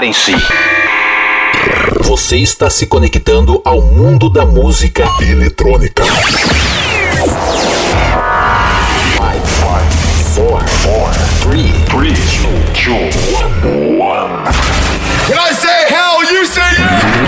Preparem-se. 0.00 0.32
Você 2.04 2.38
está 2.38 2.70
se 2.70 2.86
conectando 2.86 3.60
ao 3.62 3.82
mundo 3.82 4.30
da 4.30 4.46
música 4.46 5.04
eletrônica. 5.20 6.02
Five, 6.04 6.22
four, 10.34 10.58
four, 10.66 11.10
three, 11.42 11.70
three, 11.90 12.14
two, 12.72 12.94
one. 13.36 13.89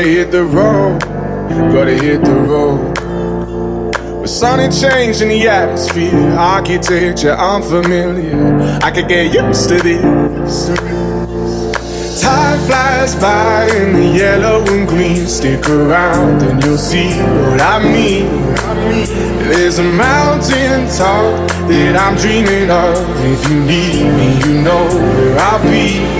Gotta 0.00 0.12
hit 0.12 0.30
the 0.30 0.44
road, 0.44 0.98
gotta 1.74 1.92
hit 1.92 2.24
the 2.24 2.32
road. 2.32 2.96
With 4.22 4.30
sudden 4.30 4.72
change 4.72 5.20
in 5.20 5.28
the 5.28 5.46
atmosphere, 5.46 6.30
architecture 6.38 7.32
unfamiliar. 7.32 8.78
I 8.82 8.92
could 8.92 9.08
get 9.08 9.34
used 9.34 9.68
to 9.68 9.76
this. 9.76 10.68
Time 12.22 12.58
flies 12.60 13.14
by 13.16 13.68
in 13.76 13.92
the 13.92 14.06
yellow 14.16 14.64
and 14.72 14.88
green. 14.88 15.26
Stick 15.26 15.68
around 15.68 16.44
and 16.44 16.64
you'll 16.64 16.78
see 16.78 17.10
what 17.50 17.60
I 17.60 17.78
mean. 17.82 18.54
There's 19.50 19.80
a 19.80 19.84
mountain 19.84 20.88
top 20.96 21.46
that 21.68 21.94
I'm 21.94 22.16
dreaming 22.16 22.70
of. 22.70 22.96
If 23.20 23.50
you 23.50 23.60
need 23.60 24.04
me, 24.16 24.38
you 24.48 24.62
know 24.62 24.82
where 24.86 25.38
I'll 25.40 25.62
be. 25.62 26.19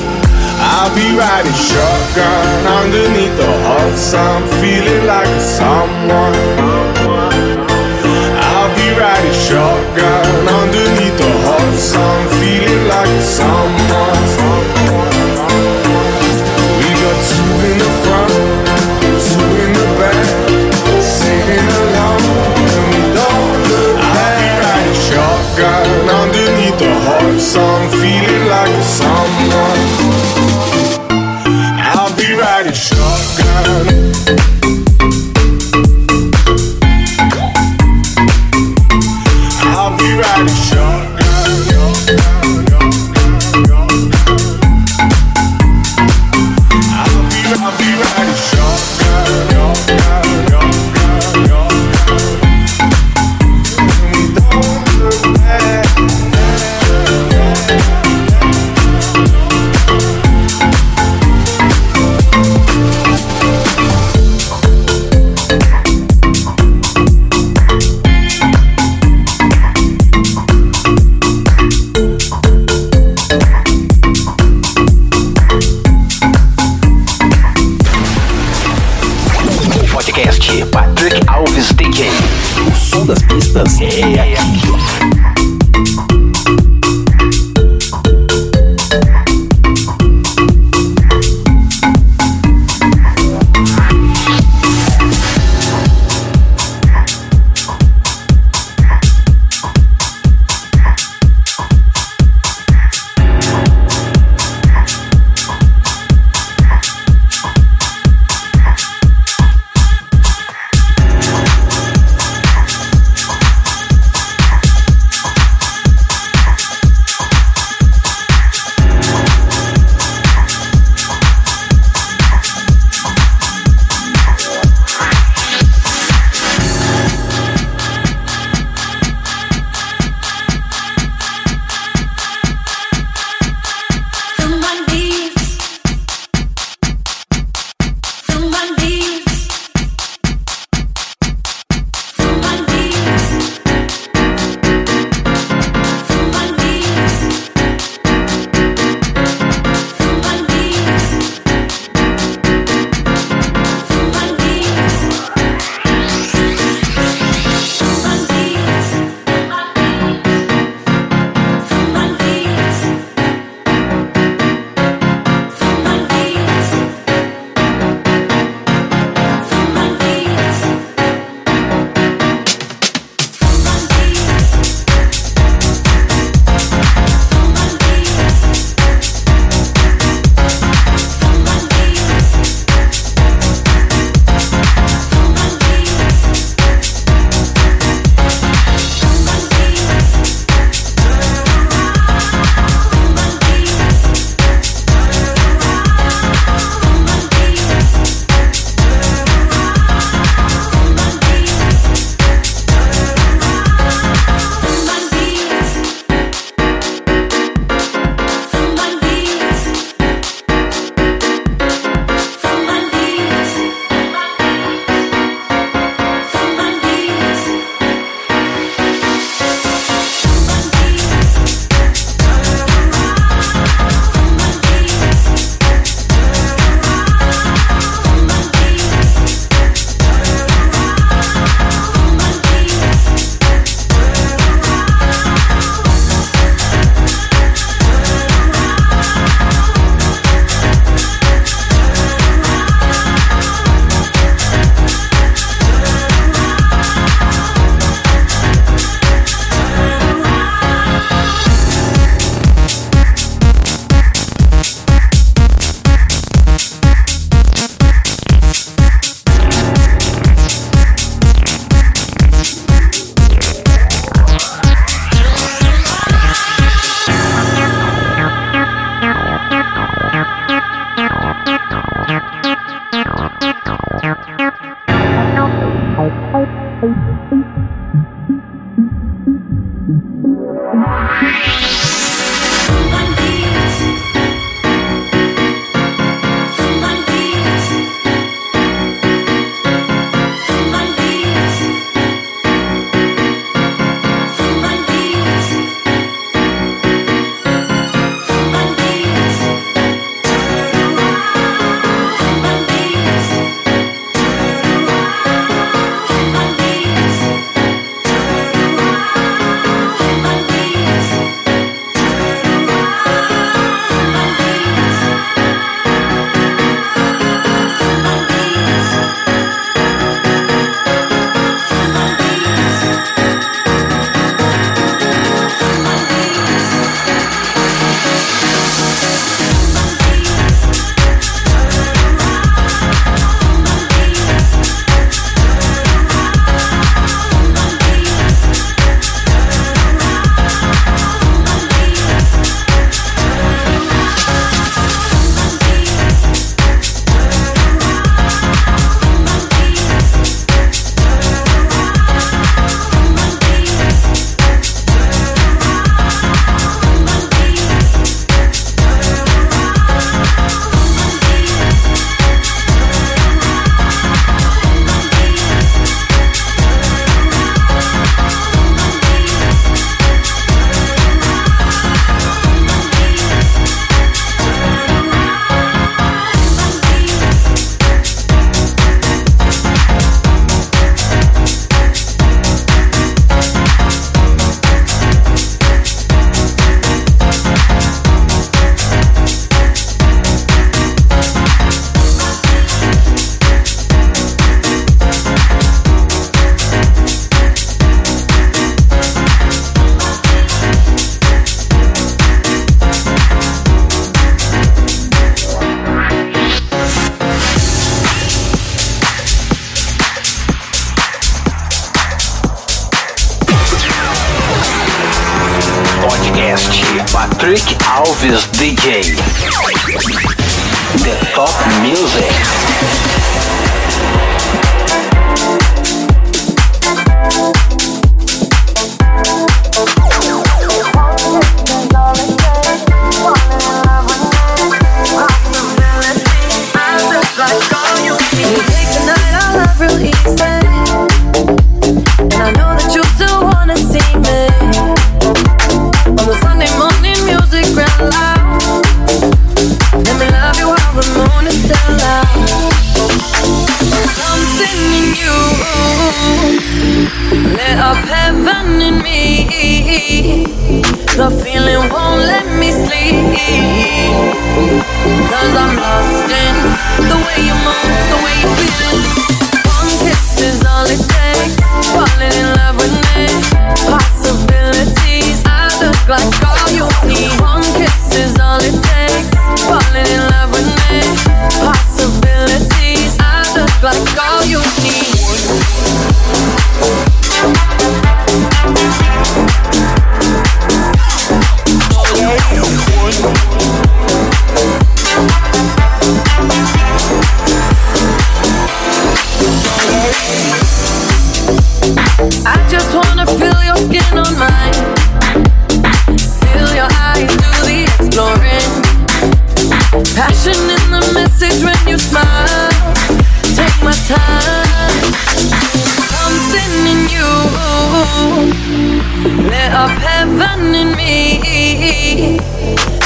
I'll 0.81 0.95
be 0.95 1.15
riding 1.15 1.53
shotgun 1.53 2.65
underneath 2.65 3.37
the 3.37 3.45
hot 3.69 3.93
sun, 3.95 4.41
feeling 4.57 5.05
like 5.05 5.29
a 5.29 5.39
someone. 5.39 6.33
I'll 8.49 8.73
be 8.73 8.89
riding 8.97 9.37
shotgun 9.45 10.25
underneath 10.49 11.17
the 11.21 11.33
hot 11.45 11.73
sun, 11.77 12.17
feeling 12.41 12.87
like 12.89 13.13
a 13.13 13.21
someone. 13.21 14.25
We 16.81 16.89
got 16.97 17.17
two 17.29 17.53
in 17.69 17.77
the 17.77 17.91
front, 18.01 18.33
two 19.21 19.49
in 19.61 19.71
the 19.77 19.87
back, 20.01 20.25
singing 20.97 21.69
along, 21.77 22.21
and 22.73 22.85
we 22.89 23.01
don't 23.21 23.53
look 23.69 23.97
back. 24.01 24.17
I'll 24.17 24.33
be 24.41 24.49
riding 24.65 24.97
shotgun 24.97 26.09
underneath 26.09 26.77
the 26.81 26.93
hot 27.05 27.37
sun, 27.37 27.79
feeling 28.01 28.49
like 28.49 28.73
a 28.73 28.81
someone 28.81 29.20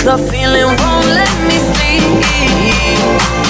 The 0.05 0.19
feeling 0.19 0.67
won't 0.67 1.07
let 1.07 1.47
me 1.47 1.57
sleep. 1.57 3.44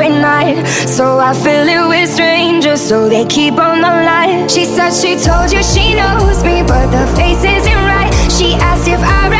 Every 0.00 0.20
night. 0.20 0.66
So 0.66 1.18
I 1.18 1.32
fill 1.34 1.68
it 1.68 1.88
with 1.88 2.08
strangers, 2.08 2.80
so 2.80 3.08
they 3.08 3.24
keep 3.26 3.54
on 3.54 3.80
the 3.80 3.88
line. 3.88 4.48
She 4.48 4.64
said 4.64 4.92
she 4.92 5.16
told 5.16 5.52
you 5.52 5.62
she 5.62 5.94
knows 5.94 6.42
me, 6.42 6.62
but 6.62 6.86
the 6.90 7.06
face 7.16 7.44
isn't 7.44 7.82
right. 7.94 8.12
She 8.30 8.54
asked 8.54 8.88
if 8.88 9.00
I 9.00 9.39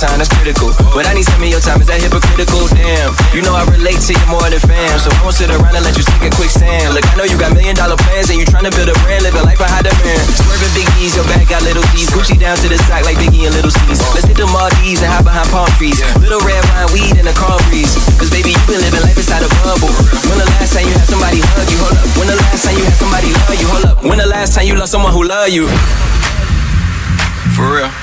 time, 0.00 0.16
that's 0.16 0.32
critical. 0.32 0.72
But 0.96 1.04
I 1.04 1.12
need 1.12 1.28
some 1.28 1.44
of 1.44 1.50
your 1.52 1.60
time, 1.60 1.76
is 1.84 1.88
that 1.92 2.00
hypocritical? 2.00 2.64
Damn, 2.72 3.12
you 3.36 3.44
know 3.44 3.52
I 3.52 3.68
relate 3.68 4.00
to 4.08 4.16
you 4.16 4.26
more 4.32 4.48
than 4.48 4.56
fam. 4.64 4.96
So 4.96 5.12
I 5.12 5.20
won't 5.20 5.36
sit 5.36 5.52
around 5.52 5.76
and 5.76 5.84
let 5.84 5.92
you 5.92 6.04
sink 6.08 6.24
in 6.24 6.32
quicksand. 6.32 6.96
Look, 6.96 7.04
I 7.04 7.20
know 7.20 7.28
you 7.28 7.36
got 7.36 7.52
million 7.52 7.76
dollar 7.76 8.00
plans 8.00 8.32
and 8.32 8.40
you 8.40 8.48
trying 8.48 8.64
to 8.64 8.72
build 8.72 8.88
a 8.88 8.96
brand, 9.04 9.28
live 9.28 9.36
a 9.36 9.44
life 9.44 9.60
behind 9.60 9.84
high 9.84 9.84
demand. 9.84 10.24
Swerving 10.40 10.72
big 10.72 10.88
E's, 11.04 11.12
your 11.12 11.28
bag 11.28 11.44
got 11.52 11.60
little 11.68 11.84
T's. 11.92 12.08
Gucci 12.16 12.40
down 12.40 12.56
to 12.64 12.66
the 12.72 12.80
side 12.88 13.04
like 13.04 13.20
Biggie 13.20 13.44
and 13.44 13.52
Little 13.52 13.70
C's. 13.70 14.00
Let's 14.16 14.24
hit 14.24 14.40
the 14.40 14.48
Maldives 14.48 15.04
and 15.04 15.12
hide 15.12 15.24
behind 15.24 15.48
palm 15.52 15.68
trees. 15.76 16.00
Little 16.16 16.40
red 16.48 16.64
wine, 16.72 16.88
weed, 16.96 17.20
and 17.20 17.28
a 17.28 17.34
calm 17.36 17.60
breeze. 17.68 17.92
Cause 18.16 18.32
baby, 18.32 18.56
you 18.56 18.62
been 18.64 18.80
living 18.80 19.04
life 19.04 19.20
inside 19.20 19.44
a 19.44 19.50
bubble. 19.60 19.92
When 20.32 20.40
the 20.40 20.48
last 20.56 20.72
time 20.72 20.88
you 20.88 20.96
had 20.96 21.04
somebody 21.04 21.44
hug 21.44 21.68
you? 21.68 21.76
Hold 21.76 22.00
up. 22.00 22.08
When 22.16 22.24
the 22.24 22.40
last 22.40 22.64
time 22.64 22.76
you 22.80 22.84
had 22.88 22.96
somebody 22.96 23.28
love 23.36 23.56
you? 23.60 23.68
Hold 23.68 23.84
up. 23.84 23.96
When 24.00 24.16
the 24.16 24.30
last 24.32 24.56
time 24.56 24.64
you 24.64 24.80
loved 24.80 24.88
someone 24.88 25.12
who 25.12 25.28
love 25.28 25.52
you? 25.52 25.68
For 27.52 27.84
real. 27.84 27.99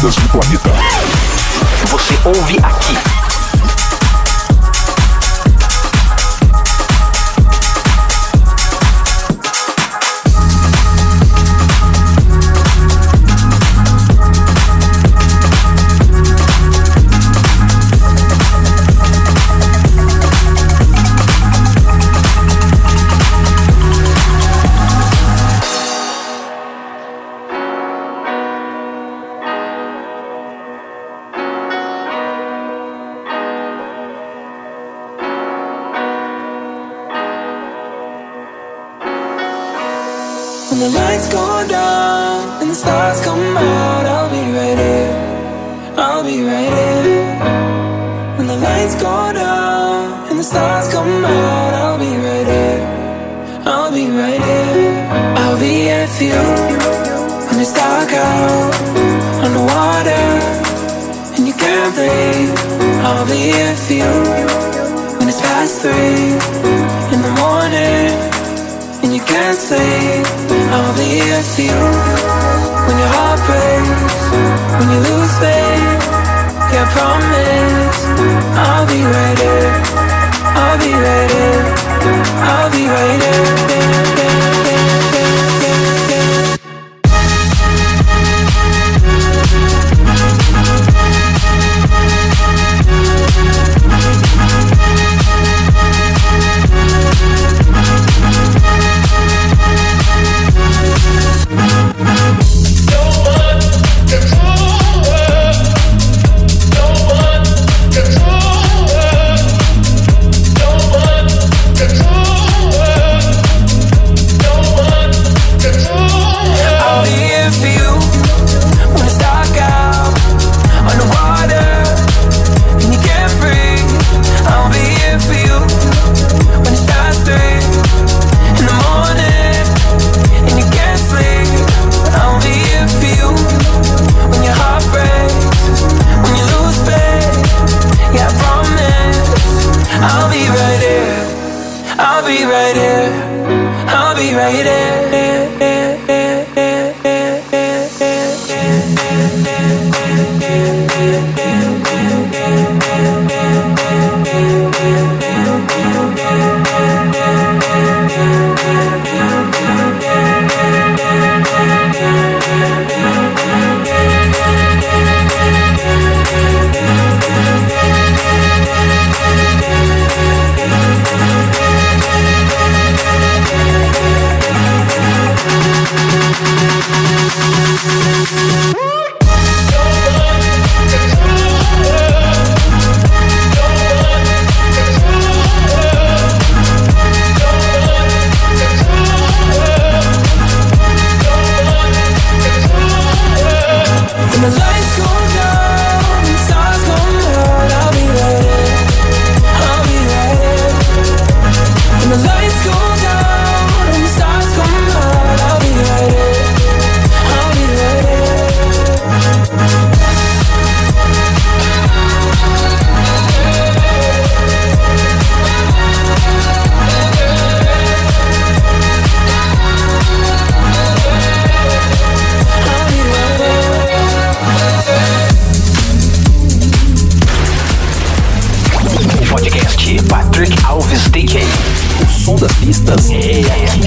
do 0.00 0.28
planeta. 0.28 0.70
Você 1.90 2.16
ouve 2.24 2.56
aqui. 2.62 3.07
Patrick 230.18 230.52
Alves 230.64 231.04
DJ, 231.12 231.44
O 232.02 232.06
som 232.10 232.34
das 232.34 232.52
pistas 232.54 233.08
é 233.10 233.38
aqui. 233.38 233.82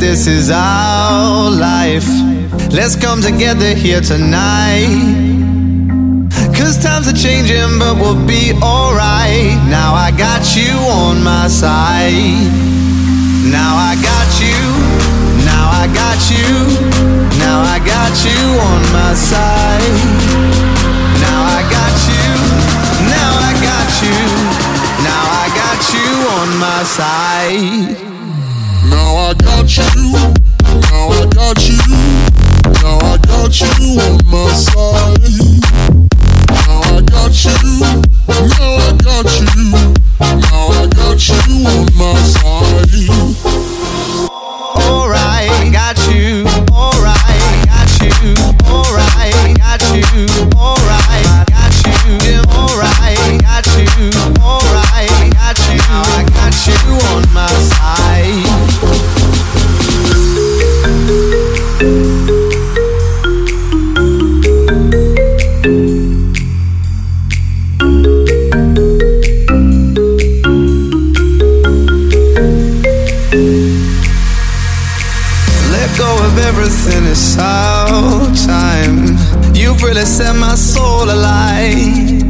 This 0.00 0.26
is 0.26 0.50
our 0.50 1.50
life. 1.50 2.08
Let's 2.72 2.96
come 2.96 3.20
together 3.20 3.74
here 3.74 4.00
tonight. 4.00 4.88
Cause 6.56 6.82
times 6.82 7.08
are 7.08 7.16
changing, 7.16 7.78
but 7.78 7.96
we'll 7.96 8.26
be 8.26 8.52
alright. 8.62 9.56
Now 9.68 9.94
I 9.94 10.10
got 10.16 10.56
you 10.56 10.72
on 10.90 11.22
my 11.22 11.48
side. 11.48 12.48
Now 13.46 13.76
I 13.76 13.94
got 14.02 14.30
you. 14.40 14.60
Now 15.44 15.68
I 15.72 15.86
got 15.92 16.20
you. 16.32 16.50
Now 17.38 17.60
I 17.62 17.78
got 17.84 18.12
you 18.24 18.40
on 18.70 18.82
my 18.92 19.14
side. 19.14 20.00
Now 21.24 21.40
I 21.44 21.60
got 21.76 21.96
you. 22.10 22.28
Now 23.14 23.30
I 23.48 23.52
got 23.68 23.90
you. 24.04 24.20
Now 25.06 25.22
I 25.32 25.46
got 25.62 25.80
you 25.94 26.10
on 26.36 26.48
my 26.58 26.82
side. 26.84 28.09
I 29.30 29.34
got 29.34 29.76
you, 29.76 30.10
now 30.90 31.08
I 31.08 31.26
got 31.30 31.68
you, 31.68 31.78
now 32.82 32.98
I 32.98 33.16
got 33.18 33.60
you 33.60 34.00
on 34.00 34.18
my 34.26 34.50
side. 34.50 35.22
Now 36.50 36.80
I 36.82 37.00
got 37.02 37.44
you, 37.44 37.78
now 38.26 38.74
I 38.74 38.98
got 38.98 39.30
you, 39.38 39.94
now 40.18 40.66
I 40.66 40.88
got 40.88 41.28
you 41.28 41.64
on 41.64 41.86
my 41.96 42.14
side. 42.22 42.49
my 80.50 80.56
soul 80.56 81.04
alive. 81.04 82.24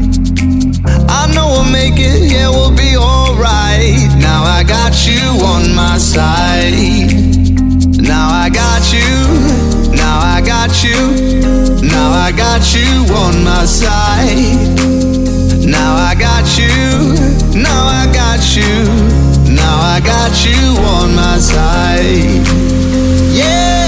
I 1.08 1.32
know 1.34 1.46
we'll 1.52 1.72
make 1.72 1.96
it, 1.96 2.30
yeah, 2.30 2.50
we'll 2.50 2.76
be 2.76 2.94
alright. 2.94 4.12
Now 4.20 4.42
I 4.44 4.62
got 4.62 4.92
you 5.08 5.24
on 5.52 5.74
my 5.74 5.96
side. 5.96 7.16
Now 7.96 8.28
I 8.44 8.50
got 8.50 8.84
you, 8.92 9.10
now 9.96 10.18
I 10.36 10.42
got 10.44 10.84
you, 10.84 11.00
now 11.80 12.10
I 12.26 12.30
got 12.36 12.62
you 12.76 12.90
on 13.24 13.42
my 13.42 13.64
side. 13.64 14.68
Now 15.64 15.96
I 15.96 16.14
got 16.14 16.44
you, 16.60 16.76
now 17.56 17.82
I 18.00 18.04
got 18.12 18.42
you, 18.54 18.84
now 19.48 19.76
I 19.94 19.98
got 20.04 20.32
you 20.44 20.60
on 20.94 21.14
my 21.14 21.38
side. 21.38 22.44
Yeah. 23.32 23.79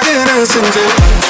innocent. 0.00 1.21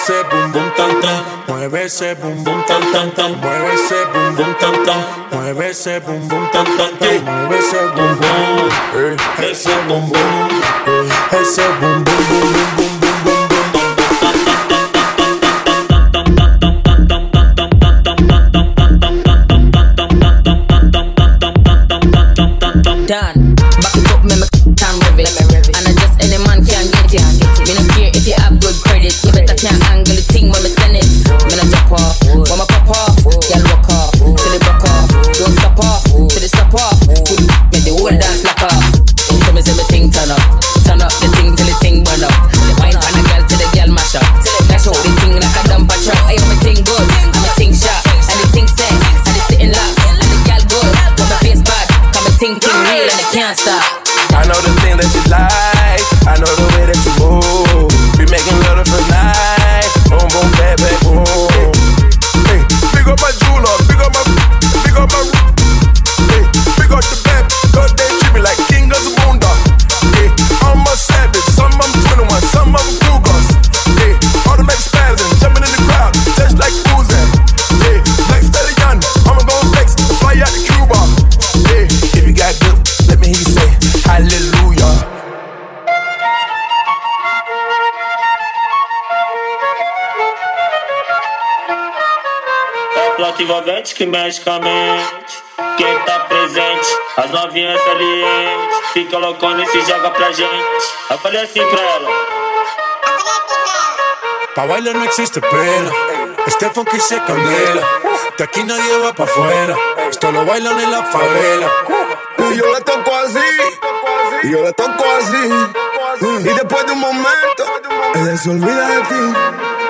ese 0.00 0.24
bum 0.30 0.52
bum 0.52 0.70
tan 0.76 1.00
tan, 1.02 1.24
mueve 1.46 1.84
ese 1.84 2.14
bum 2.14 2.42
bum 2.44 2.62
tan 2.66 2.80
tan 2.92 3.10
tan, 3.16 3.32
mueve 3.40 3.74
ese 3.74 4.00
bum 4.12 4.34
bum 4.36 4.54
tan 4.58 4.84
tan, 4.86 5.00
mueve 5.30 5.64
eh, 5.66 5.70
ese 5.70 6.00
bum 6.00 6.28
bum 6.28 6.48
tan 6.52 6.64
mueve 7.24 7.58
ese 7.58 7.80
bum 7.94 8.12
bum, 8.20 8.70
ese 9.50 9.74
bum 9.88 10.10
ese 11.40 11.64
bum 11.80 12.04
bum 12.04 12.22
bum 12.30 12.64
bum 12.76 12.76
bum. 12.76 12.99
Que 94.00 94.06
mexe 94.06 94.40
com 94.40 94.50
a 94.50 94.58
mente. 94.58 95.44
Quem 95.76 95.98
tá 96.06 96.20
presente, 96.20 96.88
as 97.18 97.30
novinhas 97.32 97.78
salientes. 97.82 98.78
Fica 98.94 99.18
loucona 99.18 99.62
e 99.62 99.66
se 99.66 99.78
joga 99.82 100.10
pra 100.10 100.32
gente. 100.32 100.86
Eu 101.10 101.18
falei 101.18 101.42
assim 101.42 101.60
pra 101.66 101.82
ela. 101.82 102.08
Pa' 104.54 104.66
bailar 104.66 104.94
no 104.94 105.04
existe 105.04 105.38
pena. 105.42 105.90
Este 106.46 106.70
funky 106.70 106.98
se 106.98 107.20
candela. 107.20 107.82
De 108.38 108.44
aquí 108.44 108.62
nadie 108.64 108.98
va 109.00 109.12
pa' 109.12 109.24
afuera. 109.24 109.76
Esto 110.10 110.32
lo 110.32 110.46
bailan 110.46 110.80
en 110.80 110.90
la 110.90 111.02
favela. 111.04 111.70
Y 112.38 112.56
yo 112.56 112.72
le 112.72 112.80
toco 112.80 113.14
así. 113.16 113.50
Y 114.44 114.50
yo 114.50 114.62
le 114.62 114.72
toco 114.72 115.04
así. 115.18 116.48
Y 116.48 116.54
después 116.54 116.86
de 116.86 116.92
un 116.92 117.00
momento, 117.00 117.64
ella 118.14 118.36
se 118.38 118.48
olvida 118.48 118.88
de 118.88 119.00
ti. 119.02 119.89